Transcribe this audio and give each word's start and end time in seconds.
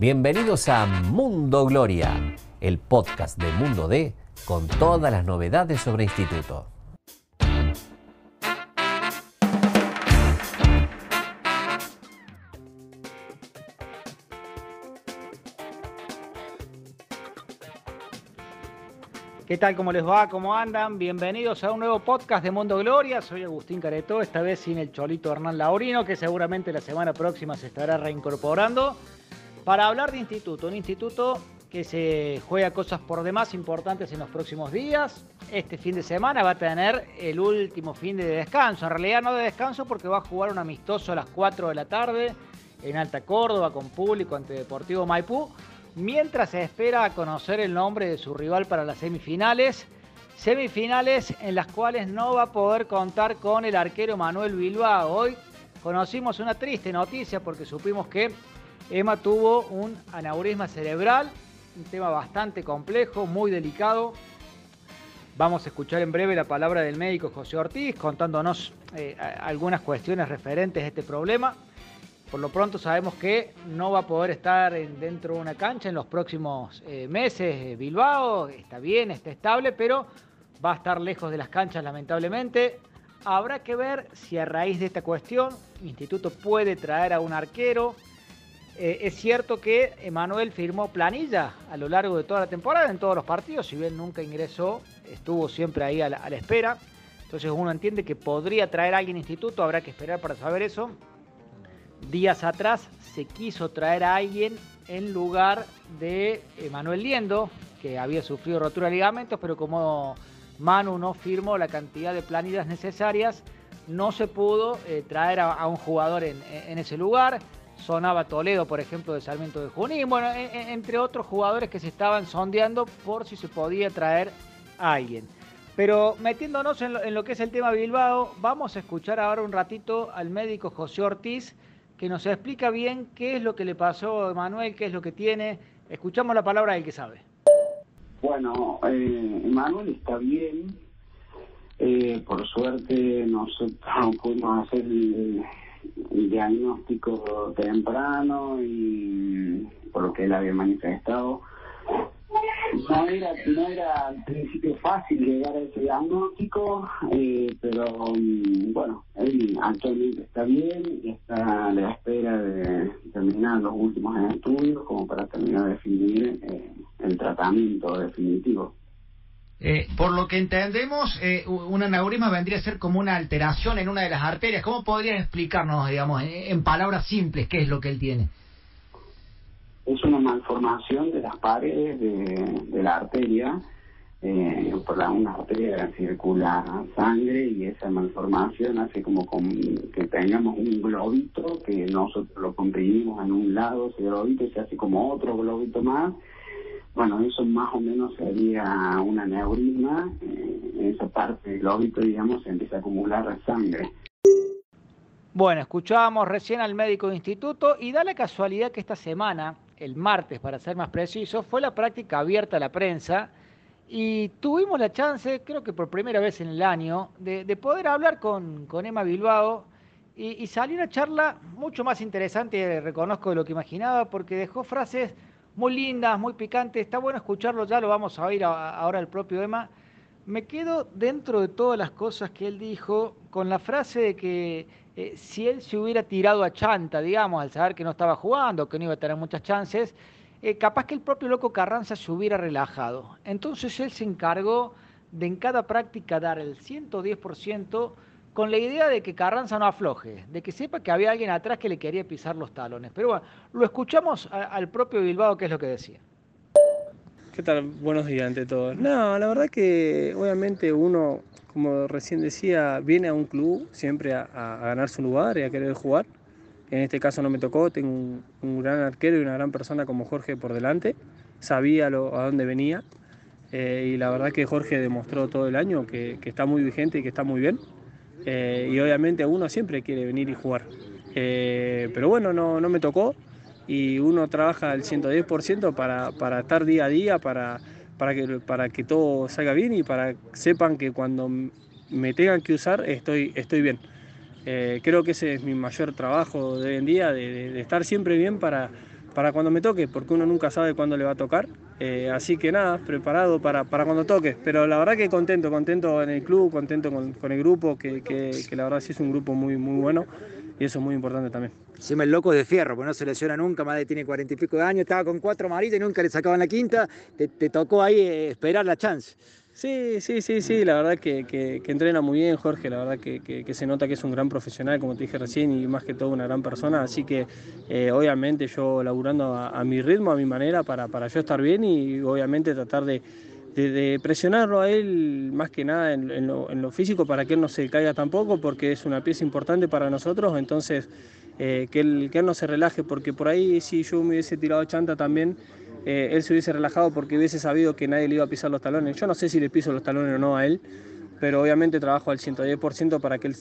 Bienvenidos 0.00 0.68
a 0.68 0.86
Mundo 0.86 1.66
Gloria, 1.66 2.36
el 2.60 2.78
podcast 2.78 3.36
de 3.36 3.50
Mundo 3.54 3.88
D 3.88 4.14
con 4.44 4.68
todas 4.68 5.10
las 5.10 5.24
novedades 5.24 5.80
sobre 5.80 6.04
instituto. 6.04 6.66
¿Qué 19.48 19.58
tal? 19.58 19.74
¿Cómo 19.74 19.90
les 19.90 20.06
va? 20.06 20.28
¿Cómo 20.28 20.54
andan? 20.54 20.96
Bienvenidos 21.00 21.64
a 21.64 21.72
un 21.72 21.80
nuevo 21.80 21.98
podcast 21.98 22.44
de 22.44 22.52
Mundo 22.52 22.78
Gloria. 22.78 23.20
Soy 23.20 23.42
Agustín 23.42 23.80
Caretó, 23.80 24.22
esta 24.22 24.42
vez 24.42 24.60
sin 24.60 24.78
el 24.78 24.92
cholito 24.92 25.32
Hernán 25.32 25.58
Laurino, 25.58 26.04
que 26.04 26.14
seguramente 26.14 26.72
la 26.72 26.80
semana 26.80 27.12
próxima 27.12 27.56
se 27.56 27.66
estará 27.66 27.96
reincorporando 27.96 28.96
para 29.68 29.86
hablar 29.86 30.12
de 30.12 30.16
instituto, 30.16 30.66
un 30.66 30.76
instituto 30.76 31.36
que 31.68 31.84
se 31.84 32.40
juega 32.48 32.70
cosas 32.70 33.00
por 33.00 33.22
demás 33.22 33.52
importantes 33.52 34.10
en 34.12 34.18
los 34.18 34.30
próximos 34.30 34.72
días. 34.72 35.26
Este 35.52 35.76
fin 35.76 35.94
de 35.94 36.02
semana 36.02 36.42
va 36.42 36.52
a 36.52 36.58
tener 36.58 37.06
el 37.18 37.38
último 37.38 37.92
fin 37.92 38.16
de 38.16 38.24
descanso. 38.24 38.86
En 38.86 38.92
realidad 38.92 39.20
no 39.20 39.34
de 39.34 39.44
descanso 39.44 39.84
porque 39.84 40.08
va 40.08 40.16
a 40.16 40.20
jugar 40.22 40.52
un 40.52 40.56
amistoso 40.56 41.12
a 41.12 41.16
las 41.16 41.26
4 41.26 41.68
de 41.68 41.74
la 41.74 41.84
tarde 41.84 42.34
en 42.82 42.96
Alta 42.96 43.20
Córdoba 43.20 43.70
con 43.70 43.90
público 43.90 44.36
ante 44.36 44.54
Deportivo 44.54 45.04
Maipú. 45.04 45.50
Mientras 45.96 46.48
se 46.48 46.62
espera 46.62 47.10
conocer 47.10 47.60
el 47.60 47.74
nombre 47.74 48.08
de 48.08 48.16
su 48.16 48.32
rival 48.32 48.64
para 48.64 48.86
las 48.86 48.96
semifinales. 48.96 49.86
Semifinales 50.38 51.34
en 51.42 51.54
las 51.54 51.66
cuales 51.66 52.08
no 52.08 52.32
va 52.32 52.44
a 52.44 52.52
poder 52.52 52.86
contar 52.86 53.36
con 53.36 53.66
el 53.66 53.76
arquero 53.76 54.16
Manuel 54.16 54.56
Bilbao. 54.56 55.12
Hoy 55.12 55.36
conocimos 55.82 56.40
una 56.40 56.54
triste 56.54 56.90
noticia 56.90 57.40
porque 57.40 57.66
supimos 57.66 58.06
que 58.06 58.32
Emma 58.90 59.18
tuvo 59.18 59.66
un 59.66 59.96
aneurisma 60.12 60.66
cerebral, 60.66 61.30
un 61.76 61.84
tema 61.84 62.08
bastante 62.08 62.64
complejo, 62.64 63.26
muy 63.26 63.50
delicado. 63.50 64.14
Vamos 65.36 65.66
a 65.66 65.68
escuchar 65.68 66.00
en 66.00 66.10
breve 66.10 66.34
la 66.34 66.44
palabra 66.44 66.80
del 66.80 66.96
médico 66.96 67.30
José 67.30 67.58
Ortiz 67.58 67.94
contándonos 67.96 68.72
eh, 68.96 69.14
algunas 69.40 69.82
cuestiones 69.82 70.28
referentes 70.28 70.82
a 70.82 70.86
este 70.86 71.02
problema. 71.02 71.54
Por 72.30 72.40
lo 72.40 72.48
pronto 72.48 72.78
sabemos 72.78 73.14
que 73.14 73.54
no 73.68 73.90
va 73.90 74.00
a 74.00 74.06
poder 74.06 74.30
estar 74.30 74.72
dentro 74.72 75.34
de 75.34 75.40
una 75.40 75.54
cancha 75.54 75.90
en 75.90 75.94
los 75.94 76.06
próximos 76.06 76.82
eh, 76.86 77.06
meses. 77.08 77.54
Eh, 77.56 77.76
Bilbao 77.76 78.48
está 78.48 78.78
bien, 78.78 79.10
está 79.10 79.30
estable, 79.30 79.72
pero 79.72 80.06
va 80.64 80.72
a 80.72 80.76
estar 80.76 80.98
lejos 80.98 81.30
de 81.30 81.36
las 81.36 81.50
canchas 81.50 81.84
lamentablemente. 81.84 82.80
Habrá 83.24 83.62
que 83.62 83.76
ver 83.76 84.08
si 84.14 84.38
a 84.38 84.46
raíz 84.46 84.80
de 84.80 84.86
esta 84.86 85.02
cuestión 85.02 85.50
el 85.82 85.88
instituto 85.88 86.30
puede 86.30 86.74
traer 86.74 87.12
a 87.12 87.20
un 87.20 87.34
arquero, 87.34 87.94
eh, 88.80 89.06
es 89.08 89.16
cierto 89.16 89.60
que 89.60 89.92
Emanuel 90.02 90.52
firmó 90.52 90.92
planilla 90.92 91.54
a 91.68 91.76
lo 91.76 91.88
largo 91.88 92.16
de 92.16 92.22
toda 92.22 92.40
la 92.40 92.46
temporada 92.46 92.88
en 92.88 92.98
todos 92.98 93.16
los 93.16 93.24
partidos, 93.24 93.66
si 93.66 93.74
bien 93.74 93.96
nunca 93.96 94.22
ingresó, 94.22 94.82
estuvo 95.04 95.48
siempre 95.48 95.84
ahí 95.84 96.00
a 96.00 96.08
la, 96.08 96.28
espera. 96.28 96.78
Entonces 97.24 97.50
uno 97.50 97.72
entiende 97.72 98.04
que 98.04 98.14
podría 98.14 98.70
traer 98.70 98.94
a 98.94 98.98
alguien 98.98 99.16
instituto, 99.16 99.64
habrá 99.64 99.80
que 99.80 99.90
esperar 99.90 100.20
para 100.20 100.36
saber 100.36 100.62
eso. 100.62 100.90
Días 102.08 102.44
atrás 102.44 102.88
se 103.14 103.24
quiso 103.24 103.70
traer 103.70 104.04
a 104.04 104.14
alguien 104.14 104.56
en 104.86 105.12
lugar 105.12 105.66
de 105.98 106.44
Emanuel 106.58 107.02
Liendo, 107.02 107.50
que 107.82 107.98
había 107.98 108.22
sufrido 108.22 108.60
rotura 108.60 108.86
de 108.86 108.94
ligamentos, 108.94 109.40
pero 109.40 109.56
como 109.56 110.14
Manu 110.60 110.98
no 110.98 111.14
firmó 111.14 111.58
la 111.58 111.66
cantidad 111.66 112.14
de 112.14 112.22
planillas 112.22 112.68
necesarias, 112.68 113.42
no 113.88 114.12
se 114.12 114.28
pudo 114.28 114.78
eh, 114.86 115.02
traer 115.08 115.40
a, 115.40 115.66
un 115.66 115.76
jugador 115.76 116.22
en 116.22 116.78
ese 116.78 116.96
lugar 116.96 117.40
sonaba 117.78 118.24
Toledo, 118.24 118.66
por 118.66 118.80
ejemplo, 118.80 119.14
de 119.14 119.20
Sarmiento 119.20 119.60
de 119.60 119.68
Junín, 119.68 120.08
bueno, 120.08 120.28
e, 120.32 120.46
e, 120.46 120.72
entre 120.72 120.98
otros 120.98 121.26
jugadores 121.26 121.70
que 121.70 121.80
se 121.80 121.88
estaban 121.88 122.26
sondeando 122.26 122.86
por 123.04 123.26
si 123.26 123.36
se 123.36 123.48
podía 123.48 123.90
traer 123.90 124.30
a 124.78 124.92
alguien. 124.92 125.26
Pero 125.78 126.16
metiéndonos 126.20 126.82
en 126.82 127.14
lo, 127.14 127.22
que 127.22 127.32
es 127.32 127.40
el 127.40 127.50
tema 127.50 127.70
Bilbao, 127.70 128.34
vamos 128.40 128.74
a 128.74 128.80
escuchar 128.80 129.20
ahora 129.20 129.42
un 129.42 129.52
ratito 129.52 130.10
al 130.12 130.28
médico 130.28 130.70
José 130.70 131.02
Ortiz, 131.02 131.54
que 131.96 132.08
nos 132.08 132.26
explica 132.26 132.70
bien 132.70 133.06
qué 133.14 133.36
es 133.36 133.42
lo 133.42 133.54
que 133.54 133.64
le 133.64 133.76
pasó 133.76 134.26
a 134.26 134.34
Manuel, 134.34 134.74
qué 134.74 134.86
es 134.86 134.92
lo 134.92 135.00
que 135.00 135.12
tiene. 135.12 135.60
Escuchamos 135.88 136.34
la 136.34 136.42
palabra 136.42 136.74
del 136.74 136.82
que 136.82 136.90
sabe. 136.90 137.22
Bueno, 138.20 138.80
eh, 138.88 139.42
Manuel 139.44 139.90
está 139.90 140.18
bien. 140.18 140.76
Eh, 141.78 142.24
por 142.26 142.44
suerte 142.48 143.24
nosotros 143.28 144.16
pudimos 144.22 144.66
hacer 144.66 144.84
diagnóstico 146.10 147.52
temprano 147.56 148.58
y 148.62 149.66
por 149.92 150.02
lo 150.02 150.12
que 150.12 150.24
él 150.24 150.32
había 150.32 150.54
manifestado. 150.54 151.42
No 152.88 153.08
era, 153.08 153.32
no 153.46 153.66
era 153.66 154.08
al 154.08 154.24
principio 154.24 154.76
fácil 154.76 155.18
llegar 155.18 155.56
a 155.56 155.60
ese 155.60 155.80
diagnóstico, 155.80 156.88
eh, 157.10 157.56
pero 157.60 157.86
mm, 158.14 158.72
bueno, 158.72 159.04
él 159.16 159.58
actualmente 159.60 160.22
está 160.22 160.44
bien 160.44 160.82
está 161.04 161.68
a 161.68 161.72
la 161.72 161.92
espera 161.92 162.40
de 162.40 162.90
terminar 163.12 163.62
los 163.62 163.72
últimos 163.74 164.16
estudios 164.34 164.82
como 164.84 165.06
para 165.06 165.26
terminar 165.26 165.64
de 165.64 165.70
definir 165.70 166.40
eh, 166.42 166.72
el 167.00 167.16
tratamiento 167.16 167.98
definitivo. 167.98 168.74
Eh, 169.60 169.88
por 169.96 170.12
lo 170.12 170.28
que 170.28 170.38
entendemos, 170.38 171.18
eh, 171.20 171.44
un 171.46 171.82
aneurisma 171.82 172.30
vendría 172.30 172.58
a 172.58 172.60
ser 172.60 172.78
como 172.78 173.00
una 173.00 173.16
alteración 173.16 173.78
en 173.78 173.88
una 173.88 174.02
de 174.02 174.10
las 174.10 174.22
arterias. 174.22 174.62
¿Cómo 174.62 174.84
podrías 174.84 175.20
explicarnos, 175.20 175.88
digamos, 175.88 176.22
en, 176.22 176.62
palabras 176.62 177.06
simples, 177.06 177.48
qué 177.48 177.62
es 177.62 177.68
lo 177.68 177.80
que 177.80 177.88
él 177.88 177.98
tiene? 177.98 178.28
Es 179.84 180.02
una 180.04 180.20
malformación 180.20 181.10
de 181.10 181.22
las 181.22 181.36
paredes 181.38 181.98
de, 181.98 182.82
la 182.82 182.96
arteria. 182.96 183.60
Eh, 184.20 184.74
por 184.84 184.98
la, 184.98 185.10
una 185.10 185.32
arteria 185.32 185.92
circula 185.96 186.64
sangre 186.96 187.46
y 187.46 187.66
esa 187.66 187.88
malformación 187.88 188.78
hace 188.78 189.00
como 189.00 189.24
que 189.94 190.08
tengamos 190.08 190.58
un 190.58 190.82
globito 190.82 191.62
que 191.64 191.86
nosotros 191.86 192.36
lo 192.36 192.52
comprimimos 192.52 193.24
en 193.24 193.30
un 193.30 193.54
lado, 193.54 193.90
ese 193.90 194.02
globito 194.02 194.48
se 194.52 194.58
hace 194.58 194.76
como 194.76 195.12
otro 195.12 195.36
globito 195.36 195.84
más 195.84 196.14
bueno, 196.98 197.20
eso 197.20 197.44
más 197.44 197.72
o 197.72 197.78
menos 197.78 198.12
sería 198.16 198.64
un 199.00 199.20
aneurisma. 199.20 200.12
Eh, 200.20 200.72
en 200.74 200.94
esa 200.94 201.06
parte 201.06 201.50
del 201.50 201.66
óbito, 201.68 202.00
digamos, 202.00 202.42
se 202.42 202.50
empieza 202.50 202.74
a 202.74 202.78
acumular 202.80 203.38
sangre. 203.46 203.92
Bueno, 205.32 205.60
escuchábamos 205.60 206.26
recién 206.26 206.60
al 206.60 206.74
médico 206.74 207.08
de 207.08 207.14
instituto 207.14 207.76
y 207.78 207.92
da 207.92 208.02
la 208.02 208.14
casualidad 208.14 208.72
que 208.72 208.80
esta 208.80 208.96
semana, 208.96 209.54
el 209.76 209.94
martes 209.94 210.40
para 210.40 210.58
ser 210.58 210.74
más 210.74 210.88
preciso, 210.88 211.44
fue 211.44 211.60
la 211.60 211.72
práctica 211.72 212.18
abierta 212.18 212.56
a 212.56 212.60
la 212.60 212.72
prensa 212.72 213.30
y 213.88 214.30
tuvimos 214.40 214.80
la 214.80 214.92
chance, 214.92 215.42
creo 215.44 215.62
que 215.62 215.72
por 215.72 215.88
primera 215.90 216.18
vez 216.18 216.40
en 216.40 216.48
el 216.48 216.62
año, 216.62 217.10
de, 217.20 217.56
poder 217.56 217.86
hablar 217.86 218.18
con, 218.18 218.66
con 218.66 218.86
Emma 218.86 219.04
Bilbao 219.04 219.66
y 220.16 220.44
salió 220.48 220.74
una 220.74 220.88
charla 220.88 221.36
mucho 221.54 221.84
más 221.84 222.00
interesante, 222.00 222.80
reconozco, 222.80 223.30
de 223.30 223.36
lo 223.36 223.44
que 223.44 223.52
imaginaba, 223.52 224.06
porque 224.06 224.34
dejó 224.34 224.64
frases 224.64 225.14
muy 225.58 225.74
lindas, 225.74 226.16
muy 226.20 226.34
picantes. 226.34 226.84
Está 226.84 226.98
bueno 226.98 227.18
escucharlo, 227.18 227.66
ya 227.66 227.80
lo 227.80 227.88
vamos 227.88 228.16
a 228.16 228.26
oír 228.26 228.44
ahora 228.44 229.00
el 229.00 229.08
propio 229.08 229.42
Emma. 229.42 229.68
Me 230.24 230.44
quedo 230.44 230.86
dentro 230.94 231.40
de 231.40 231.48
todas 231.48 231.76
las 231.76 231.90
cosas 231.90 232.30
que 232.30 232.46
él 232.46 232.60
dijo 232.60 233.16
con 233.30 233.48
la 233.48 233.58
frase 233.58 234.00
de 234.00 234.14
que 234.14 234.68
eh, 234.94 235.14
si 235.16 235.48
él 235.48 235.60
se 235.60 235.76
hubiera 235.76 236.04
tirado 236.04 236.44
a 236.44 236.52
chanta, 236.52 237.00
digamos, 237.00 237.42
al 237.42 237.50
saber 237.50 237.74
que 237.74 237.82
no 237.82 237.90
estaba 237.90 238.14
jugando, 238.14 238.68
que 238.68 238.78
no 238.78 238.84
iba 238.84 238.92
a 238.92 238.98
tener 238.98 239.16
muchas 239.16 239.42
chances, 239.42 239.96
eh, 240.42 240.56
capaz 240.58 240.84
que 240.86 240.94
el 240.94 241.00
propio 241.00 241.26
loco 241.26 241.52
Carranza 241.52 241.96
se 241.96 242.12
hubiera 242.12 242.36
relajado. 242.36 243.16
Entonces 243.24 243.80
él 243.80 243.90
se 243.90 244.04
encargó 244.04 244.74
de 245.10 245.26
en 245.26 245.34
cada 245.34 245.66
práctica 245.66 246.20
dar 246.20 246.38
el 246.38 246.56
110% 246.56 247.92
con 248.38 248.52
la 248.52 248.58
idea 248.58 248.86
de 248.86 249.00
que 249.00 249.16
Carranza 249.16 249.58
no 249.58 249.66
afloje, 249.66 250.24
de 250.30 250.42
que 250.42 250.52
sepa 250.52 250.78
que 250.78 250.92
había 250.92 251.10
alguien 251.10 251.28
atrás 251.28 251.58
que 251.58 251.68
le 251.68 251.76
quería 251.76 252.04
pisar 252.04 252.36
los 252.36 252.54
talones. 252.54 252.92
Pero 252.94 253.08
bueno, 253.08 253.22
lo 253.52 253.64
escuchamos 253.64 254.28
al 254.30 254.68
propio 254.68 255.00
Bilbao, 255.00 255.36
que 255.36 255.46
es 255.46 255.50
lo 255.50 255.58
que 255.58 255.66
decía. 255.66 255.98
¿Qué 257.32 257.42
tal? 257.42 257.62
Buenos 257.62 258.06
días 258.06 258.28
ante 258.28 258.46
todo. 258.46 258.76
No, 258.76 259.18
la 259.18 259.26
verdad 259.26 259.48
que 259.48 260.14
obviamente 260.16 260.72
uno, 260.72 261.22
como 261.52 261.88
recién 261.88 262.20
decía, 262.20 262.78
viene 262.78 263.08
a 263.08 263.12
un 263.12 263.24
club 263.24 263.68
siempre 263.72 264.14
a, 264.14 264.28
ganar 264.62 264.88
su 264.88 265.02
lugar 265.02 265.36
y 265.36 265.42
a 265.42 265.50
querer 265.50 265.72
jugar. 265.72 266.06
En 266.70 266.82
este 266.82 267.00
caso 267.00 267.20
no 267.22 267.30
me 267.30 267.40
tocó, 267.40 267.70
tengo 267.70 268.20
un, 268.42 268.62
gran 268.62 268.78
arquero 268.78 269.18
y 269.18 269.22
una 269.22 269.34
gran 269.34 269.50
persona 269.50 269.84
como 269.84 270.04
Jorge 270.04 270.36
por 270.36 270.52
delante. 270.52 270.94
Sabía 271.40 271.90
lo, 271.90 272.16
a 272.16 272.26
dónde 272.26 272.44
venía 272.44 272.84
eh, 273.50 273.90
y 273.92 273.96
la 273.96 274.10
verdad 274.10 274.30
que 274.30 274.46
Jorge 274.46 274.78
demostró 274.78 275.26
todo 275.26 275.48
el 275.48 275.56
año 275.56 275.88
que 275.88 276.20
está 276.22 276.46
muy 276.46 276.62
vigente 276.62 277.00
y 277.00 277.02
que 277.02 277.08
está 277.08 277.24
muy 277.24 277.40
bien. 277.40 277.58
Eh, 278.26 278.70
y 278.72 278.78
obviamente 278.80 279.24
uno 279.24 279.48
siempre 279.48 279.82
quiere 279.82 280.04
venir 280.04 280.28
y 280.28 280.34
jugar. 280.34 280.62
Eh, 281.14 281.88
pero 281.94 282.08
bueno, 282.08 282.32
no, 282.32 282.60
no, 282.60 282.68
me 282.68 282.80
tocó 282.80 283.14
y 283.66 283.98
uno 283.98 284.28
trabaja 284.28 284.70
al 284.70 284.84
110% 284.84 285.74
para, 285.74 286.12
para 286.12 286.40
estar 286.40 286.64
día 286.64 286.86
a 286.86 286.88
día, 286.88 287.18
para, 287.18 287.60
para, 287.96 288.14
que, 288.14 288.40
para 288.40 288.68
que 288.68 288.84
todo 288.84 289.28
salga 289.28 289.52
bien 289.52 289.72
y 289.72 289.82
para 289.82 290.12
que 290.12 290.18
sepan 290.34 290.76
que 290.76 290.92
cuando 290.92 291.30
me 291.90 292.14
tengan 292.14 292.40
que 292.40 292.54
usar 292.54 292.88
estoy, 292.88 293.32
estoy 293.34 293.62
bien. 293.62 293.78
Eh, 294.46 294.80
creo 294.82 295.02
que 295.04 295.10
ese 295.10 295.34
es 295.34 295.42
mi 295.42 295.54
mayor 295.54 295.92
trabajo 295.92 296.58
de 296.58 296.70
hoy 296.70 296.76
en 296.76 296.86
día, 296.86 297.12
de, 297.12 297.60
estar 297.60 297.84
siempre 297.84 298.16
bien 298.16 298.38
para, 298.38 298.70
para 299.18 299.32
cuando 299.32 299.50
me 299.50 299.60
toque, 299.60 299.88
porque 299.88 300.14
uno 300.14 300.26
nunca 300.26 300.48
sabe 300.48 300.74
cuándo 300.74 300.96
le 300.96 301.02
va 301.02 301.10
a 301.10 301.14
tocar. 301.16 301.48
Eh, 301.80 302.08
así 302.08 302.36
que 302.36 302.52
nada, 302.52 302.78
preparado 302.78 303.40
para, 303.40 303.64
para, 303.64 303.84
cuando 303.84 304.04
toque. 304.04 304.36
Pero 304.44 304.68
la 304.68 304.78
verdad 304.78 304.96
que 304.96 305.08
contento, 305.08 305.50
contento 305.50 306.00
en 306.04 306.10
el 306.10 306.22
club, 306.22 306.52
contento 306.52 306.92
con, 306.92 307.14
con 307.14 307.32
el 307.32 307.40
grupo, 307.40 307.76
que, 307.76 308.00
que, 308.00 308.54
la 308.54 308.62
verdad 308.62 308.78
sí 308.78 308.92
es 308.92 309.00
un 309.00 309.10
grupo 309.10 309.34
muy, 309.34 309.56
muy 309.56 309.80
bueno 309.80 310.06
y 310.60 310.66
eso 310.66 310.78
es 310.78 310.84
muy 310.84 310.94
importante 310.94 311.30
también. 311.30 311.52
Encima 311.74 312.04
el 312.04 312.12
loco 312.12 312.30
de 312.30 312.44
fierro, 312.44 312.76
porque 312.76 312.86
no 312.86 312.94
se 312.94 313.04
lesiona 313.04 313.36
nunca, 313.36 313.64
más 313.64 313.76
de 313.76 313.86
tiene 313.86 314.04
cuarenta 314.04 314.34
y 314.34 314.36
pico 314.36 314.56
de 314.56 314.62
años, 314.62 314.82
estaba 314.82 315.02
con 315.02 315.18
cuatro 315.18 315.48
amarillas 315.48 315.78
y 315.78 315.80
nunca 315.80 316.00
le 316.00 316.10
sacaban 316.10 316.38
la 316.38 316.46
quinta, 316.46 316.88
te, 317.16 317.26
te 317.26 317.50
tocó 317.50 317.82
ahí 317.82 317.98
eh, 317.98 318.28
esperar 318.28 318.66
la 318.66 318.76
chance. 318.76 319.16
Sí, 319.58 320.00
sí, 320.00 320.22
sí, 320.22 320.40
sí, 320.40 320.64
la 320.64 320.74
verdad 320.74 321.00
que, 321.00 321.24
que, 321.24 321.60
entrena 321.66 322.00
muy 322.00 322.20
bien 322.20 322.36
Jorge, 322.36 322.70
la 322.70 322.76
verdad 322.76 322.96
que, 322.96 323.18
que, 323.18 323.54
se 323.54 323.66
nota 323.66 323.88
que 323.88 323.94
es 323.94 324.04
un 324.04 324.12
gran 324.12 324.28
profesional, 324.28 324.78
como 324.78 324.94
te 324.94 325.02
dije 325.02 325.18
recién, 325.18 325.50
y 325.50 325.66
más 325.66 325.82
que 325.82 325.94
todo 325.94 326.10
una 326.10 326.28
gran 326.28 326.44
persona, 326.44 326.80
así 326.80 327.02
que 327.02 327.26
eh, 327.68 327.90
obviamente 327.90 328.46
yo 328.46 328.84
laburando 328.84 329.34
a, 329.34 329.64
mi 329.64 329.82
ritmo, 329.82 330.12
a 330.12 330.14
mi 330.14 330.26
manera, 330.26 330.62
para, 330.62 330.86
para 330.86 331.08
yo 331.08 331.18
estar 331.18 331.42
bien 331.42 331.64
y 331.64 332.00
obviamente 332.02 332.54
tratar 332.54 332.84
de, 332.84 333.02
de, 333.56 333.70
de 333.70 333.98
presionarlo 334.00 334.60
a 334.60 334.70
él 334.70 335.32
más 335.32 335.50
que 335.50 335.64
nada 335.64 335.92
en, 335.92 336.08
en, 336.12 336.28
lo, 336.28 336.48
en, 336.52 336.62
lo, 336.62 336.70
físico 336.70 337.04
para 337.04 337.24
que 337.24 337.34
él 337.34 337.40
no 337.40 337.48
se 337.48 337.68
caiga 337.68 337.92
tampoco, 337.94 338.40
porque 338.40 338.70
es 338.70 338.84
una 338.84 339.02
pieza 339.02 339.24
importante 339.24 339.66
para 339.66 339.90
nosotros, 339.90 340.38
entonces 340.38 340.88
eh, 341.40 341.66
que, 341.68 341.80
él, 341.80 342.10
que 342.12 342.20
él 342.20 342.26
no 342.26 342.34
se 342.34 342.46
relaje, 342.46 342.84
porque 342.84 343.12
por 343.12 343.26
ahí 343.26 343.60
si 343.60 343.82
yo 343.82 344.04
me 344.04 344.10
hubiese 344.10 344.36
tirado 344.36 344.64
chanta 344.66 344.94
también 344.94 345.36
eh, 345.90 346.14
él 346.14 346.22
se 346.22 346.34
hubiese 346.34 346.52
relajado 346.52 346.90
porque 346.90 347.16
hubiese 347.16 347.38
sabido 347.38 347.74
que 347.74 347.88
nadie 347.88 348.08
le 348.08 348.16
iba 348.16 348.24
a 348.24 348.26
pisar 348.26 348.50
los 348.50 348.60
talones. 348.60 348.94
Yo 348.96 349.06
no 349.06 349.14
sé 349.14 349.30
si 349.30 349.40
le 349.40 349.48
piso 349.48 349.72
los 349.72 349.82
talones 349.82 350.16
o 350.16 350.18
no 350.18 350.36
a 350.36 350.44
él, 350.44 350.60
pero 351.18 351.40
obviamente 351.40 351.80
trabajo 351.80 352.10
al 352.10 352.18
110% 352.18 353.00
para 353.00 353.16
que 353.16 353.28
él, 353.28 353.36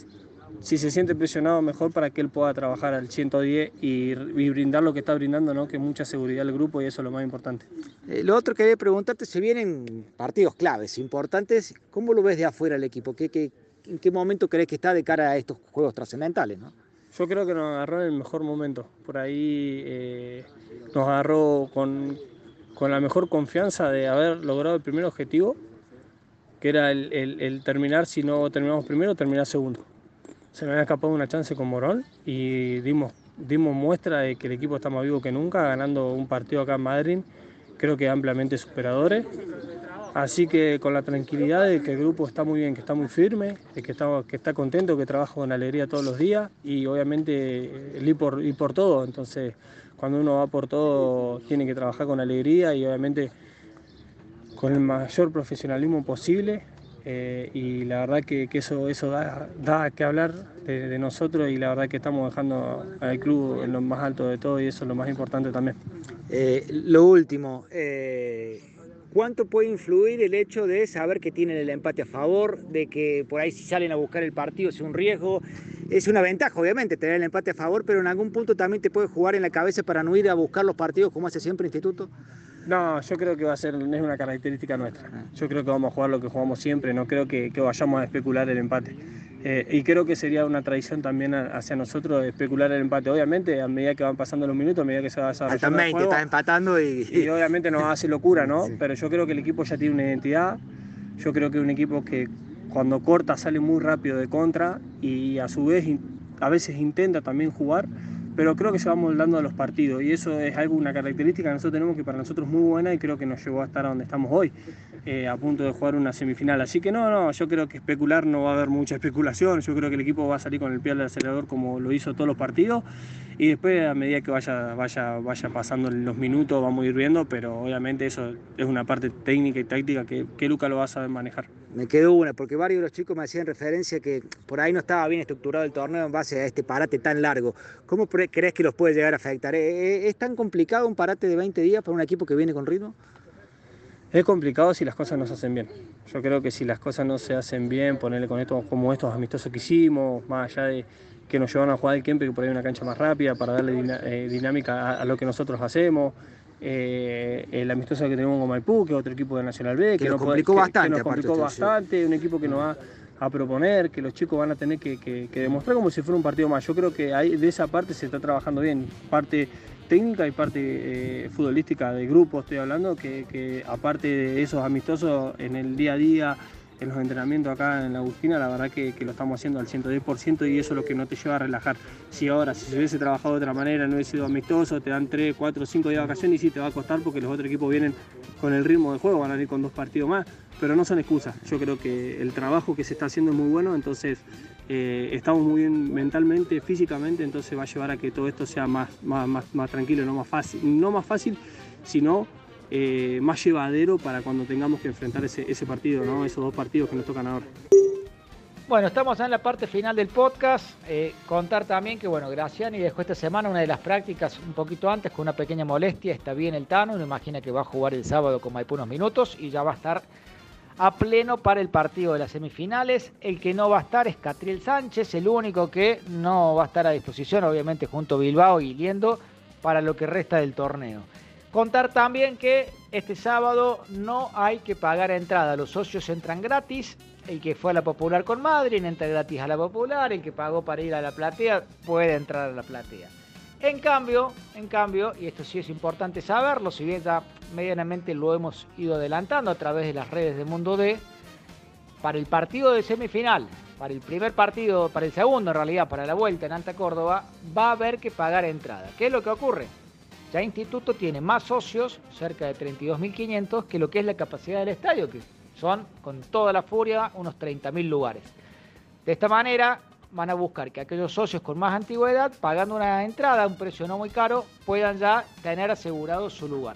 si 0.61 0.77
se 0.77 0.89
siente 0.89 1.13
presionado, 1.13 1.61
mejor 1.61 1.91
para 1.91 2.09
que 2.09 2.21
él 2.21 2.29
pueda 2.29 2.53
trabajar 2.53 2.93
al 2.93 3.11
110 3.11 3.73
y, 3.81 4.11
y 4.11 4.49
brindar 4.49 4.81
lo 4.81 4.93
que 4.93 4.99
está 4.99 5.13
brindando, 5.13 5.53
¿no? 5.53 5.67
que 5.67 5.75
es 5.75 5.81
mucha 5.81 6.05
seguridad 6.05 6.47
al 6.47 6.53
grupo 6.53 6.81
y 6.81 6.85
eso 6.85 7.01
es 7.01 7.03
lo 7.03 7.11
más 7.11 7.21
importante. 7.21 7.65
Eh, 8.07 8.23
lo 8.23 8.33
otro 8.33 8.55
que 8.55 8.63
quería 8.63 8.77
preguntarte, 8.77 9.25
se 9.25 9.41
vienen 9.41 10.05
partidos 10.15 10.55
claves, 10.55 10.97
importantes, 10.99 11.73
¿cómo 11.91 12.13
lo 12.13 12.23
ves 12.23 12.37
de 12.37 12.45
afuera 12.45 12.77
el 12.77 12.83
equipo? 12.85 13.13
¿Qué, 13.13 13.27
qué, 13.27 13.51
¿En 13.87 13.99
qué 13.99 14.09
momento 14.09 14.47
crees 14.47 14.67
que 14.67 14.75
está 14.75 14.93
de 14.93 15.03
cara 15.03 15.31
a 15.31 15.35
estos 15.35 15.57
juegos 15.69 15.93
trascendentales? 15.93 16.57
¿no? 16.59 16.71
Yo 17.17 17.27
creo 17.27 17.45
que 17.45 17.53
nos 17.53 17.65
agarró 17.65 18.01
en 18.03 18.13
el 18.13 18.17
mejor 18.17 18.43
momento. 18.43 18.87
Por 19.05 19.17
ahí 19.17 19.83
eh, 19.85 20.45
nos 20.95 21.07
agarró 21.09 21.69
con, 21.73 22.17
con 22.77 22.91
la 22.91 22.99
mejor 22.99 23.27
confianza 23.27 23.89
de 23.89 24.07
haber 24.07 24.45
logrado 24.45 24.75
el 24.75 24.83
primer 24.83 25.03
objetivo, 25.05 25.55
que 26.59 26.69
era 26.69 26.91
el, 26.91 27.11
el, 27.11 27.41
el, 27.41 27.63
terminar, 27.63 28.05
si 28.05 28.21
no 28.21 28.51
terminamos 28.51 28.85
primero, 28.85 29.15
terminar 29.15 29.47
segundo. 29.47 29.79
Se 30.51 30.65
me 30.65 30.73
había 30.73 30.83
escapado 30.83 31.11
una 31.11 31.27
chance 31.27 31.55
con 31.55 31.67
Morón 31.67 32.05
y 32.23 32.81
dimos, 32.81 33.13
dimos 33.35 33.75
muestra 33.75 34.19
de 34.19 34.35
que 34.35 34.45
el 34.45 34.53
equipo 34.53 34.75
está 34.75 34.91
más 34.91 35.03
vivo 35.03 35.19
que 35.19 35.31
nunca, 35.31 35.63
ganando 35.63 36.13
un 36.13 36.27
partido 36.27 36.61
acá 36.61 36.75
en 36.75 36.81
Madrid, 36.81 37.19
creo 37.77 37.97
que 37.97 38.09
ampliamente 38.09 38.55
superadores. 38.59 39.25
Así 40.13 40.45
que 40.45 40.79
con 40.79 40.93
la 40.93 41.01
tranquilidad 41.01 41.65
de 41.65 41.81
que 41.81 41.93
el 41.93 41.97
grupo 41.97 42.27
está 42.27 42.43
muy 42.43 42.59
bien, 42.59 42.75
que 42.75 42.81
está 42.81 42.93
muy 42.93 43.07
firme, 43.07 43.57
que 43.73 43.91
está, 43.91 44.23
que 44.27 44.35
está 44.35 44.53
contento, 44.53 44.95
que 44.95 45.07
trabaja 45.07 45.33
con 45.33 45.51
alegría 45.51 45.87
todos 45.87 46.05
los 46.05 46.19
días 46.19 46.51
y 46.63 46.85
obviamente 46.85 47.97
el 47.97 48.07
ir 48.07 48.15
por, 48.15 48.39
ir 48.43 48.55
por 48.55 48.73
todo. 48.73 49.03
Entonces, 49.03 49.55
cuando 49.97 50.19
uno 50.21 50.35
va 50.35 50.47
por 50.47 50.67
todo, 50.67 51.39
tiene 51.41 51.65
que 51.65 51.75
trabajar 51.75 52.07
con 52.07 52.19
alegría 52.19 52.73
y 52.73 52.85
obviamente 52.85 53.31
con 54.55 54.73
el 54.73 54.79
mayor 54.79 55.31
profesionalismo 55.31 56.03
posible. 56.03 56.63
Eh, 57.09 57.49
y 57.53 57.85
la 57.85 58.01
verdad 58.01 58.23
que, 58.23 58.49
eso, 58.51 58.89
eso 58.89 59.09
da, 59.09 59.47
da, 59.63 59.91
que 59.91 60.03
hablar 60.03 60.33
de, 60.65 60.89
de, 60.89 60.99
nosotros 60.99 61.49
y 61.49 61.55
la 61.55 61.69
verdad 61.69 61.87
que 61.87 61.97
estamos 61.97 62.29
dejando 62.29 62.85
al 62.99 63.17
club 63.17 63.63
en 63.63 63.71
lo 63.71 63.79
más 63.79 64.01
alto 64.01 64.27
de 64.27 64.37
todo 64.37 64.59
y 64.59 64.67
eso 64.67 64.83
es 64.83 64.89
lo 64.89 64.95
más 64.95 65.07
importante 65.07 65.51
también. 65.51 65.77
Eh, 66.29 66.65
lo 66.69 67.05
último, 67.05 67.65
eh, 67.71 68.59
¿cuánto 69.13 69.45
puede 69.45 69.69
influir 69.69 70.21
el 70.21 70.33
hecho 70.33 70.67
de 70.67 70.85
saber 70.85 71.21
que 71.21 71.31
tienen 71.31 71.55
el 71.55 71.69
empate 71.69 72.01
a 72.01 72.05
favor, 72.05 72.57
de 72.57 72.87
que 72.87 73.25
por 73.27 73.39
ahí 73.39 73.51
si 73.51 73.63
salen 73.63 73.93
a 73.93 73.95
buscar 73.95 74.23
el 74.23 74.33
partido 74.33 74.69
es 74.69 74.81
un 74.81 74.93
riesgo? 74.93 75.41
Es 75.89 76.07
una 76.07 76.21
ventaja, 76.21 76.59
obviamente, 76.59 76.97
tener 76.97 77.15
el 77.15 77.23
empate 77.23 77.51
a 77.51 77.53
favor, 77.53 77.85
pero 77.85 77.99
en 77.99 78.07
algún 78.07 78.31
punto 78.31 78.55
también 78.55 78.81
te 78.81 78.89
puede 78.89 79.07
jugar 79.07 79.35
en 79.35 79.41
la 79.41 79.49
cabeza 79.49 79.83
para 79.83 80.03
no 80.03 80.15
ir 80.15 80.29
a 80.29 80.33
buscar 80.33 80.65
los 80.65 80.75
partidos 80.75 81.11
como 81.13 81.27
hace 81.27 81.39
siempre 81.39 81.67
Instituto. 81.67 82.09
No, 82.67 82.99
yo 82.99 83.15
creo 83.15 83.37
que 83.37 83.45
va 83.45 83.53
a 83.53 83.57
ser, 83.57 83.75
es 83.75 83.81
una 83.81 84.17
característica 84.17 84.75
nuestra. 84.75 85.09
Yo 85.33 85.47
creo 85.47 85.63
que 85.63 85.71
vamos 85.71 85.91
a 85.91 85.95
jugar 85.95 86.09
lo 86.09 86.19
que 86.19 86.27
jugamos 86.27 86.59
siempre, 86.59 86.93
no 86.93 87.07
creo 87.07 87.27
que, 87.27 87.51
que 87.51 87.61
vayamos 87.61 88.01
a 88.01 88.03
especular 88.03 88.49
el 88.49 88.57
empate. 88.57 88.95
Eh, 89.43 89.65
y 89.69 89.83
creo 89.83 90.05
que 90.05 90.17
sería 90.17 90.45
una 90.45 90.61
tradición 90.61 91.01
también 91.01 91.33
hacia 91.33 91.77
nosotros 91.77 92.25
especular 92.25 92.69
el 92.71 92.81
empate. 92.81 93.09
Obviamente, 93.09 93.61
a 93.61 93.67
medida 93.69 93.95
que 93.95 94.03
van 94.03 94.17
pasando 94.17 94.45
los 94.47 94.55
minutos, 94.55 94.81
a 94.81 94.85
medida 94.85 95.01
que 95.01 95.09
se 95.09 95.21
va 95.21 95.29
desarrollando 95.29 95.61
También, 95.61 95.87
el 95.87 95.91
juego, 95.93 96.11
estás 96.11 96.23
empatando 96.23 96.81
y... 96.81 97.07
y 97.09 97.29
obviamente 97.29 97.71
nos 97.71 97.83
hace 97.83 98.09
locura, 98.09 98.45
¿no? 98.45 98.65
Sí. 98.67 98.73
Pero 98.77 98.95
yo 98.95 99.09
creo 99.09 99.25
que 99.25 99.31
el 99.31 99.39
equipo 99.39 99.63
ya 99.63 99.77
tiene 99.77 99.93
una 99.93 100.03
identidad. 100.03 100.57
Yo 101.17 101.31
creo 101.31 101.49
que 101.49 101.57
es 101.57 101.63
un 101.63 101.69
equipo 101.69 102.03
que 102.03 102.27
cuando 102.69 102.99
corta 102.99 103.37
sale 103.37 103.59
muy 103.59 103.79
rápido 103.79 104.17
de 104.17 104.27
contra 104.27 104.79
y 105.01 105.39
a 105.39 105.47
su 105.47 105.65
vez 105.65 105.85
a 106.39 106.49
veces 106.49 106.77
intenta 106.77 107.21
también 107.21 107.51
jugar 107.51 107.87
pero 108.37 108.55
creo 108.55 108.71
que 108.71 108.77
se 108.77 108.87
va 108.87 108.93
moldando 108.93 109.39
a 109.39 109.41
los 109.41 109.53
partidos 109.53 110.03
y 110.03 110.11
eso 110.11 110.39
es 110.39 110.55
algo, 110.55 110.75
una 110.75 110.93
característica 110.93 111.49
que 111.49 111.53
nosotros 111.53 111.73
tenemos 111.73 111.95
que 111.95 112.03
para 112.03 112.19
nosotros 112.19 112.47
es 112.47 112.53
muy 112.53 112.61
buena 112.61 112.93
y 112.93 112.99
creo 112.99 113.17
que 113.17 113.25
nos 113.25 113.43
llevó 113.43 113.63
a 113.63 113.65
estar 113.65 113.85
a 113.87 113.89
donde 113.89 114.03
estamos 114.03 114.31
hoy, 114.31 114.51
eh, 115.05 115.27
a 115.27 115.37
punto 115.37 115.63
de 115.63 115.71
jugar 115.71 115.95
una 115.95 116.13
semifinal. 116.13 116.61
Así 116.61 116.81
que 116.81 116.91
no, 116.91 117.09
no, 117.09 117.31
yo 117.31 117.47
creo 117.47 117.67
que 117.67 117.77
especular 117.77 118.25
no 118.25 118.43
va 118.43 118.51
a 118.51 118.53
haber 118.55 118.69
mucha 118.69 118.95
especulación, 118.95 119.61
yo 119.61 119.75
creo 119.75 119.89
que 119.89 119.95
el 119.95 120.01
equipo 120.01 120.27
va 120.27 120.35
a 120.35 120.39
salir 120.39 120.59
con 120.59 120.73
el 120.73 120.79
pie 120.79 120.93
al 120.93 121.01
acelerador 121.01 121.47
como 121.47 121.79
lo 121.79 121.91
hizo 121.91 122.13
todos 122.13 122.27
los 122.27 122.37
partidos 122.37 122.83
y 123.39 123.49
después 123.49 123.87
a 123.87 123.93
medida 123.93 124.21
que 124.21 124.31
vaya, 124.31 124.73
vaya, 124.73 125.19
vaya 125.19 125.49
pasando 125.49 125.91
los 125.91 126.17
minutos 126.17 126.61
vamos 126.61 126.83
a 126.83 126.87
ir 126.87 126.93
viendo, 126.93 127.25
pero 127.25 127.61
obviamente 127.61 128.05
eso 128.07 128.33
es 128.57 128.65
una 128.65 128.83
parte 128.83 129.11
técnica 129.11 129.59
y 129.59 129.63
táctica 129.63 130.05
que, 130.05 130.25
que 130.37 130.49
Luca 130.49 130.67
lo 130.67 130.77
va 130.77 130.85
a 130.85 130.87
saber 130.87 131.09
manejar. 131.09 131.47
Me 131.75 131.87
quedó 131.87 132.13
una, 132.13 132.33
porque 132.33 132.55
varios 132.55 132.79
de 132.79 132.83
los 132.83 132.91
chicos 132.91 133.15
me 133.15 133.23
hacían 133.23 133.45
referencia 133.45 133.99
que 133.99 134.23
por 134.47 134.59
ahí 134.59 134.73
no 134.73 134.79
estaba 134.79 135.07
bien 135.07 135.21
estructurado 135.21 135.63
el 135.65 135.71
torneo 135.71 136.07
en 136.07 136.11
base 136.11 136.39
a 136.39 136.45
este 136.45 136.63
parate 136.63 136.97
tan 136.97 137.21
largo. 137.21 137.53
¿Cómo 137.85 138.07
crees 138.07 138.53
que 138.53 138.63
los 138.63 138.73
puede 138.73 138.95
llegar 138.95 139.13
a 139.13 139.17
afectar? 139.17 139.53
¿Es 139.53 140.15
tan 140.15 140.35
complicado 140.35 140.87
un 140.87 140.95
parate 140.95 141.27
de 141.27 141.35
20 141.35 141.61
días 141.61 141.83
para 141.83 141.93
un 141.93 142.01
equipo 142.01 142.25
que 142.25 142.35
viene 142.35 142.53
con 142.53 142.65
ritmo? 142.65 142.95
Es 144.11 144.23
complicado 144.23 144.73
si 144.73 144.85
las 144.85 144.95
cosas 144.95 145.19
no 145.19 145.27
se 145.27 145.33
hacen 145.33 145.53
bien. 145.53 145.67
Yo 146.13 146.21
creo 146.21 146.41
que 146.41 146.51
si 146.51 146.63
las 146.63 146.79
cosas 146.79 147.05
no 147.05 147.17
se 147.17 147.35
hacen 147.35 147.67
bien, 147.67 147.97
ponerle 147.97 148.27
con 148.27 148.39
estos 148.39 148.65
como 148.65 148.93
estos 148.93 149.13
amistosos 149.13 149.51
que 149.51 149.57
hicimos, 149.57 150.27
más 150.29 150.51
allá 150.51 150.67
de 150.67 150.85
que 151.27 151.39
nos 151.39 151.53
llevan 151.53 151.69
a 151.69 151.77
jugar 151.77 151.97
el 151.97 152.03
Kempe, 152.03 152.25
que 152.25 152.31
por 152.31 152.45
ahí 152.45 152.49
una 152.49 152.63
cancha 152.63 152.85
más 152.85 152.97
rápida 152.97 153.35
para 153.35 153.53
darle 153.53 153.73
eh, 154.03 154.29
dinámica 154.29 154.91
a, 154.91 155.01
a, 155.01 155.05
lo 155.05 155.17
que 155.17 155.25
nosotros 155.25 155.59
hacemos. 155.61 156.13
Eh, 156.59 157.47
el 157.51 157.69
amistoso 157.69 158.05
que 158.05 158.15
tenemos 158.15 158.39
con 158.39 158.49
Maipú, 158.49 158.85
que 158.85 158.93
es 158.93 158.99
otro 158.99 159.13
equipo 159.13 159.37
de 159.37 159.43
Nacional 159.43 159.75
B, 159.75 159.97
que, 159.97 160.05
que 160.05 160.09
nos 160.09 160.21
complicó 160.21 160.55
bastante, 160.55 160.79
que, 160.79 160.83
que 160.85 160.89
nos 160.89 161.03
complicó 161.03 161.37
bastante, 161.37 162.05
un 162.05 162.13
equipo 162.13 162.39
que 162.39 162.47
nos 162.47 162.59
va 162.59 162.77
a 163.19 163.29
proponer, 163.29 163.89
que 163.89 164.01
los 164.01 164.13
chicos 164.13 164.39
van 164.39 164.51
a 164.51 164.55
tener 164.55 164.79
que, 164.79 164.97
que, 164.97 165.27
que, 165.31 165.39
demostrar 165.41 165.75
como 165.75 165.91
si 165.91 166.01
fuera 166.01 166.15
un 166.15 166.23
partido 166.23 166.49
más. 166.49 166.65
Yo 166.65 166.73
creo 166.73 166.93
que 166.93 167.13
ahí, 167.13 167.35
de 167.35 167.47
esa 167.47 167.67
parte 167.67 167.93
se 167.93 168.05
está 168.05 168.19
trabajando 168.19 168.61
bien, 168.61 168.87
parte 169.09 169.47
técnica 169.87 170.27
y 170.27 170.31
parte 170.31 170.59
eh, 170.61 171.29
futbolística 171.29 171.91
de 171.93 172.05
grupo 172.05 172.41
estoy 172.41 172.57
hablando, 172.57 172.95
que, 172.95 173.25
que, 173.29 173.63
aparte 173.67 174.07
de 174.07 174.41
esos 174.41 174.63
amistosos 174.63 175.35
en 175.39 175.55
el 175.55 175.75
día 175.75 175.93
a 175.93 175.97
día, 175.97 176.37
en 176.79 176.89
los 176.89 176.97
entrenamientos 176.97 177.53
acá 177.53 177.85
en 177.85 177.93
la 177.93 177.99
Agustina, 177.99 178.37
la 178.37 178.47
verdad 178.47 178.69
que, 178.69 178.93
lo 178.99 179.11
estamos 179.11 179.39
haciendo 179.39 179.59
al 179.59 179.67
110% 179.67 180.49
y 180.49 180.59
eso 180.59 180.73
es 180.73 180.75
lo 180.75 180.85
que 180.85 180.93
no 180.93 181.07
te 181.07 181.15
lleva 181.15 181.37
a 181.37 181.39
relajar. 181.39 181.75
Si 182.09 182.27
ahora, 182.27 182.53
si 182.53 182.65
se 182.65 182.77
hubiese 182.77 182.97
trabajado 182.97 183.35
de 183.35 183.41
otra 183.41 183.53
manera, 183.53 183.87
no 183.87 183.95
hubiese 183.95 184.11
sido 184.11 184.25
amistoso, 184.25 184.79
te 184.81 184.89
dan 184.89 185.07
3, 185.07 185.35
4, 185.35 185.65
5 185.65 185.89
días 185.89 186.01
de 186.01 186.07
vacaciones 186.07 186.43
y 186.43 186.47
sí 186.47 186.51
te 186.51 186.59
va 186.59 186.67
a 186.67 186.71
costar 186.71 186.99
porque 187.01 187.21
los 187.21 187.31
otros 187.31 187.47
equipos 187.47 187.69
vienen 187.69 187.93
con 188.39 188.53
el 188.53 188.63
ritmo 188.63 188.93
de 188.93 188.99
juego, 188.99 189.19
van 189.19 189.31
a 189.31 189.41
ir 189.41 189.47
con 189.47 189.61
dos 189.61 189.71
partidos 189.71 190.09
más, 190.09 190.25
pero 190.59 190.75
no 190.75 190.85
son 190.85 190.99
excusas. 190.99 191.35
Yo 191.49 191.57
creo 191.59 191.79
que 191.79 192.21
el 192.21 192.33
trabajo 192.33 192.75
que 192.75 192.83
se 192.83 192.93
está 192.93 193.07
haciendo 193.07 193.31
es 193.31 193.37
muy 193.37 193.49
bueno, 193.49 193.73
entonces 193.73 194.19
eh, 194.69 195.09
estamos 195.13 195.43
muy 195.43 195.61
bien 195.61 195.93
mentalmente, 195.93 196.61
físicamente, 196.61 197.23
entonces 197.23 197.57
va 197.57 197.63
a 197.63 197.65
llevar 197.65 197.91
a 197.91 197.97
que 197.97 198.11
todo 198.11 198.27
esto 198.27 198.45
sea 198.45 198.67
más, 198.67 198.89
más, 199.03 199.27
más, 199.27 199.55
más 199.55 199.71
tranquilo, 199.71 200.05
no 200.05 200.13
más 200.13 200.27
fácil, 200.27 200.79
no 200.79 200.91
más 200.91 201.05
fácil, 201.05 201.37
sino 201.83 202.27
eh, 202.69 203.19
más 203.21 203.43
llevadero 203.43 203.97
para 203.97 204.21
cuando 204.21 204.43
tengamos 204.45 204.79
que 204.79 204.89
enfrentar 204.89 205.23
ese, 205.23 205.65
partido, 205.65 206.25
esos 206.25 206.43
dos 206.43 206.53
partidos 206.53 206.89
que 206.89 206.95
nos 206.95 207.05
tocan 207.05 207.27
ahora. 207.27 207.45
Bueno, 208.67 208.87
estamos 208.87 209.17
en 209.21 209.31
la 209.31 209.37
parte 209.37 209.65
final 209.65 209.95
del 209.95 210.09
podcast. 210.09 210.71
Eh, 210.89 211.13
contar 211.25 211.63
también 211.63 211.97
que, 211.97 212.05
bueno, 212.05 212.29
Graciani 212.29 212.77
dejó 212.77 212.99
esta 212.99 213.15
semana 213.15 213.47
una 213.47 213.61
de 213.61 213.67
las 213.67 213.79
prácticas 213.79 214.37
un 214.45 214.51
poquito 214.51 214.89
antes 214.89 215.09
con 215.13 215.23
una 215.23 215.31
pequeña 215.31 215.63
molestia. 215.63 216.13
Está 216.13 216.33
bien 216.33 216.53
el 216.53 216.67
Tano, 216.67 216.95
uno 216.95 217.05
imagina 217.05 217.39
que 217.39 217.49
va 217.49 217.61
a 217.61 217.63
jugar 217.63 217.93
el 217.93 218.03
sábado 218.03 218.41
con 218.41 218.51
Maipú 218.51 218.75
unos 218.75 218.89
minutos 218.89 219.37
y 219.39 219.51
ya 219.51 219.63
va 219.63 219.71
a 219.71 219.75
estar 219.75 220.03
a 220.77 220.95
pleno 220.95 221.37
para 221.37 221.61
el 221.61 221.69
partido 221.69 222.11
de 222.11 222.19
las 222.19 222.31
semifinales. 222.31 223.13
El 223.21 223.39
que 223.39 223.53
no 223.53 223.69
va 223.69 223.77
a 223.77 223.81
estar 223.83 224.05
es 224.05 224.17
Catriel 224.17 224.61
Sánchez, 224.61 225.15
el 225.15 225.29
único 225.29 225.71
que 225.71 226.01
no 226.09 226.55
va 226.55 226.63
a 226.63 226.67
estar 226.67 226.85
a 226.85 226.91
disposición, 226.91 227.45
obviamente, 227.45 227.85
junto 227.85 228.15
a 228.15 228.19
Bilbao 228.19 228.59
y 228.59 228.73
Liendo, 228.73 229.17
para 229.61 229.79
lo 229.79 229.95
que 229.95 230.07
resta 230.07 230.37
del 230.37 230.53
torneo. 230.53 231.03
Contar 231.57 231.91
también 231.91 232.37
que 232.37 232.69
este 232.91 233.15
sábado 233.15 233.83
no 233.89 234.29
hay 234.35 234.59
que 234.59 234.75
pagar 234.75 235.09
entrada, 235.09 235.55
los 235.55 235.71
socios 235.71 236.07
entran 236.09 236.39
gratis, 236.39 236.95
el 237.27 237.41
que 237.41 237.55
fue 237.55 237.71
a 237.71 237.73
la 237.73 237.81
popular 237.81 238.23
con 238.23 238.43
Madrid 238.43 238.85
entra 238.85 239.07
gratis 239.07 239.41
a 239.41 239.47
la 239.47 239.57
popular, 239.57 240.13
el 240.13 240.21
que 240.21 240.31
pagó 240.31 240.61
para 240.61 240.83
ir 240.83 240.93
a 240.93 241.01
la 241.01 241.13
platea 241.13 241.63
puede 241.83 242.13
entrar 242.13 242.51
a 242.51 242.53
la 242.53 242.61
platea. 242.61 243.09
En 243.59 243.79
cambio, 243.79 244.33
en 244.53 244.67
cambio, 244.67 245.15
y 245.19 245.25
esto 245.25 245.43
sí 245.43 245.57
es 245.57 245.69
importante 245.69 246.21
saberlo, 246.21 246.69
si 246.69 246.85
bien 246.85 247.01
ya 247.01 247.23
medianamente 247.55 248.13
lo 248.13 248.35
hemos 248.35 248.67
ido 248.77 248.93
adelantando 248.93 249.49
a 249.49 249.55
través 249.55 249.87
de 249.87 249.95
las 249.95 250.11
redes 250.11 250.37
de 250.37 250.45
Mundo 250.45 250.77
D, 250.77 250.99
para 252.03 252.19
el 252.19 252.27
partido 252.27 252.71
de 252.71 252.83
semifinal, 252.83 253.47
para 253.79 253.95
el 253.95 254.01
primer 254.01 254.33
partido, 254.33 254.89
para 254.89 255.07
el 255.07 255.11
segundo 255.11 255.49
en 255.49 255.55
realidad, 255.55 255.89
para 255.89 256.05
la 256.05 256.13
vuelta 256.13 256.45
en 256.45 256.51
Alta 256.51 256.75
Córdoba, 256.75 257.23
va 257.57 257.69
a 257.69 257.71
haber 257.71 257.97
que 257.97 258.11
pagar 258.11 258.45
entrada. 258.45 258.91
¿Qué 258.95 259.07
es 259.07 259.11
lo 259.11 259.23
que 259.23 259.31
ocurre? 259.31 259.65
Ya 260.33 260.41
Instituto 260.41 260.93
tiene 260.93 261.21
más 261.21 261.43
socios, 261.43 261.99
cerca 262.11 262.47
de 262.47 262.55
32.500, 262.55 263.65
que 263.65 263.79
lo 263.79 263.89
que 263.89 263.99
es 263.99 264.05
la 264.05 264.15
capacidad 264.15 264.59
del 264.59 264.69
estadio, 264.69 265.09
que 265.09 265.21
son, 265.55 265.85
con 266.01 266.21
toda 266.21 266.51
la 266.51 266.63
furia, 266.63 267.11
unos 267.15 267.39
30.000 267.39 267.87
lugares. 267.87 268.23
De 269.05 269.13
esta 269.13 269.29
manera, 269.29 269.79
van 270.11 270.29
a 270.29 270.33
buscar 270.33 270.71
que 270.71 270.81
aquellos 270.81 271.13
socios 271.13 271.41
con 271.41 271.57
más 271.57 271.73
antigüedad, 271.73 272.33
pagando 272.39 272.75
una 272.75 273.03
entrada 273.03 273.47
un 273.47 273.57
precio 273.57 273.87
no 273.87 273.97
muy 273.97 274.09
caro, 274.09 274.45
puedan 274.65 274.97
ya 274.97 275.23
tener 275.41 275.71
asegurado 275.71 276.29
su 276.29 276.47
lugar. 276.47 276.75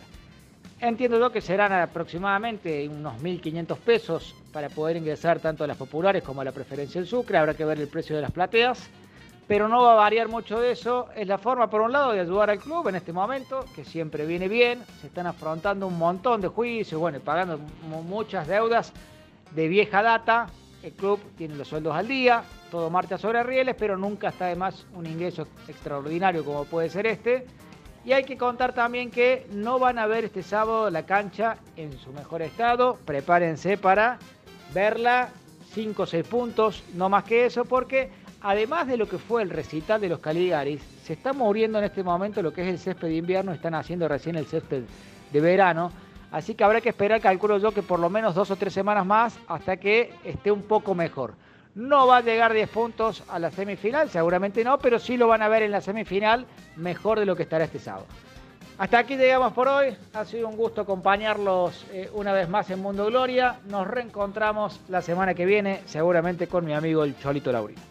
Entiendo 0.79 1.20
yo 1.20 1.31
que 1.31 1.41
serán 1.41 1.72
aproximadamente 1.74 2.88
unos 2.88 3.22
1.500 3.22 3.77
pesos 3.77 4.36
para 4.51 4.70
poder 4.70 4.98
ingresar 4.98 5.39
tanto 5.39 5.63
a 5.63 5.67
las 5.67 5.77
populares 5.77 6.24
como 6.24 6.41
a 6.41 6.43
la 6.43 6.51
preferencia 6.51 7.00
del 7.00 7.08
Sucre. 7.08 7.38
Habrá 7.38 7.53
que 7.53 7.65
ver 7.65 7.79
el 7.79 7.88
precio 7.88 8.15
de 8.15 8.24
las 8.24 8.31
plateas, 8.31 8.89
pero 9.51 9.67
no 9.67 9.81
va 9.81 9.91
a 9.91 9.96
variar 9.96 10.29
mucho 10.29 10.62
de 10.62 10.72
eso. 10.72 11.10
Es 11.13 11.27
la 11.27 11.38
forma, 11.38 11.70
por 11.70 11.81
un 11.81 11.91
lado, 11.91 12.13
de 12.13 12.22
ayudar 12.22 12.50
al 12.50 12.58
club 12.58 12.88
en 12.88 12.96
este 12.96 13.12
momento, 13.12 13.65
que 13.75 13.84
siempre 13.84 14.25
viene 14.25 14.48
bien. 14.48 14.81
Se 15.01 15.08
están 15.08 15.27
afrontando 15.27 15.88
un 15.88 15.98
montón 15.98 16.39
de 16.39 16.48
juicios, 16.48 17.01
bueno, 17.01 17.20
pagando 17.20 17.60
muchas 18.08 18.48
deudas 18.48 18.93
de 19.53 19.67
vieja 19.67 20.01
data. 20.01 20.48
El 20.81 20.93
club 20.93 21.20
tiene 21.38 21.55
los 21.55 21.67
sueldos 21.67 21.93
al 21.93 22.08
día, 22.08 22.46
todo 22.72 22.89
marcha 22.89 23.17
sobre 23.17 23.43
rieles, 23.43 23.75
pero 23.77 23.98
nunca 23.98 24.29
está 24.29 24.46
de 24.46 24.55
más 24.55 24.86
un 24.96 25.05
ingreso 25.05 25.46
extraordinario 25.67 26.46
como 26.46 26.63
puede 26.63 26.89
ser 26.89 27.05
este. 27.05 27.46
Y 28.05 28.13
hay 28.13 28.24
que 28.24 28.38
contar 28.38 28.72
también 28.72 29.12
que 29.12 29.48
no 29.51 29.79
van 29.79 30.00
a 30.00 30.08
ver 30.08 30.24
este 30.24 30.43
sábado 30.43 30.89
la 30.89 31.05
cancha 31.05 31.58
en 31.75 31.91
su 32.00 32.13
mejor 32.13 32.41
estado. 32.41 32.98
Prepárense 33.03 33.77
para 33.77 34.17
verla 34.74 35.27
5 35.74 36.03
o 36.03 36.05
6 36.05 36.25
puntos, 36.25 36.84
no 36.93 37.10
más 37.10 37.25
que 37.25 37.46
eso, 37.46 37.65
porque 37.65 38.21
además 38.41 38.88
de 38.88 38.98
lo 38.98 39.07
que 39.07 39.17
fue 39.17 39.43
el 39.43 39.50
recital 39.50 40.01
de 40.01 40.10
los 40.10 40.19
Caligaris, 40.19 40.81
se 41.03 41.13
está 41.13 41.33
muriendo 41.33 41.77
en 41.77 41.86
este 41.86 42.03
momento 42.03 42.41
lo 42.41 42.53
que 42.53 42.62
es 42.62 42.67
el 42.67 42.79
césped 42.79 43.07
de 43.07 43.15
invierno, 43.15 43.51
están 43.51 43.75
haciendo 43.75 44.07
recién 44.07 44.36
el 44.36 44.45
césped 44.45 44.83
de 45.31 45.41
verano. 45.41 45.91
Así 46.31 46.55
que 46.55 46.63
habrá 46.63 46.81
que 46.81 46.89
esperar, 46.89 47.19
calculo 47.19 47.57
yo, 47.57 47.74
que 47.74 47.81
por 47.81 48.00
lo 48.00 48.10
menos 48.10 48.36
dos 48.36 48.51
o 48.51 48.55
tres 48.55 48.74
semanas 48.74 49.05
más 49.05 49.38
hasta 49.48 49.77
que 49.77 50.13
esté 50.24 50.51
un 50.51 50.63
poco 50.63 50.95
mejor. 50.95 51.33
No 51.75 52.07
va 52.07 52.17
a 52.17 52.21
llegar 52.21 52.51
10 52.51 52.69
puntos 52.69 53.24
a 53.29 53.39
la 53.39 53.50
semifinal, 53.50 54.10
seguramente 54.10 54.63
no, 54.63 54.77
pero 54.77 55.00
sí 55.00 55.15
lo 55.15 55.27
van 55.27 55.41
a 55.41 55.48
ver 55.48 55.63
en 55.63 55.71
la 55.71 55.79
semifinal 55.79 56.45
mejor 56.75 57.19
de 57.19 57.25
lo 57.25 57.36
que 57.36 57.43
estará 57.43 57.65
este 57.65 57.79
sábado. 57.79 58.07
Hasta 58.77 59.00
aquí 59.00 59.15
llegamos 59.15 59.53
por 59.53 59.67
hoy. 59.67 59.95
Ha 60.13 60.25
sido 60.25 60.48
un 60.48 60.57
gusto 60.57 60.81
acompañarlos 60.81 61.86
eh, 61.91 62.10
una 62.13 62.33
vez 62.33 62.50
más 62.50 62.69
en 62.71 62.81
Mundo 62.81 63.05
Gloria. 63.05 63.60
Nos 63.67 63.88
reencontramos 63.88 64.81
la 64.89 65.01
semana 65.01 65.33
que 65.33 65.45
viene, 65.45 65.81
seguramente 65.86 66.48
con 66.48 66.65
mi 66.65 66.74
amigo 66.74 67.03
el 67.03 67.17
Cholito 67.19 67.51
Laurino. 67.51 67.90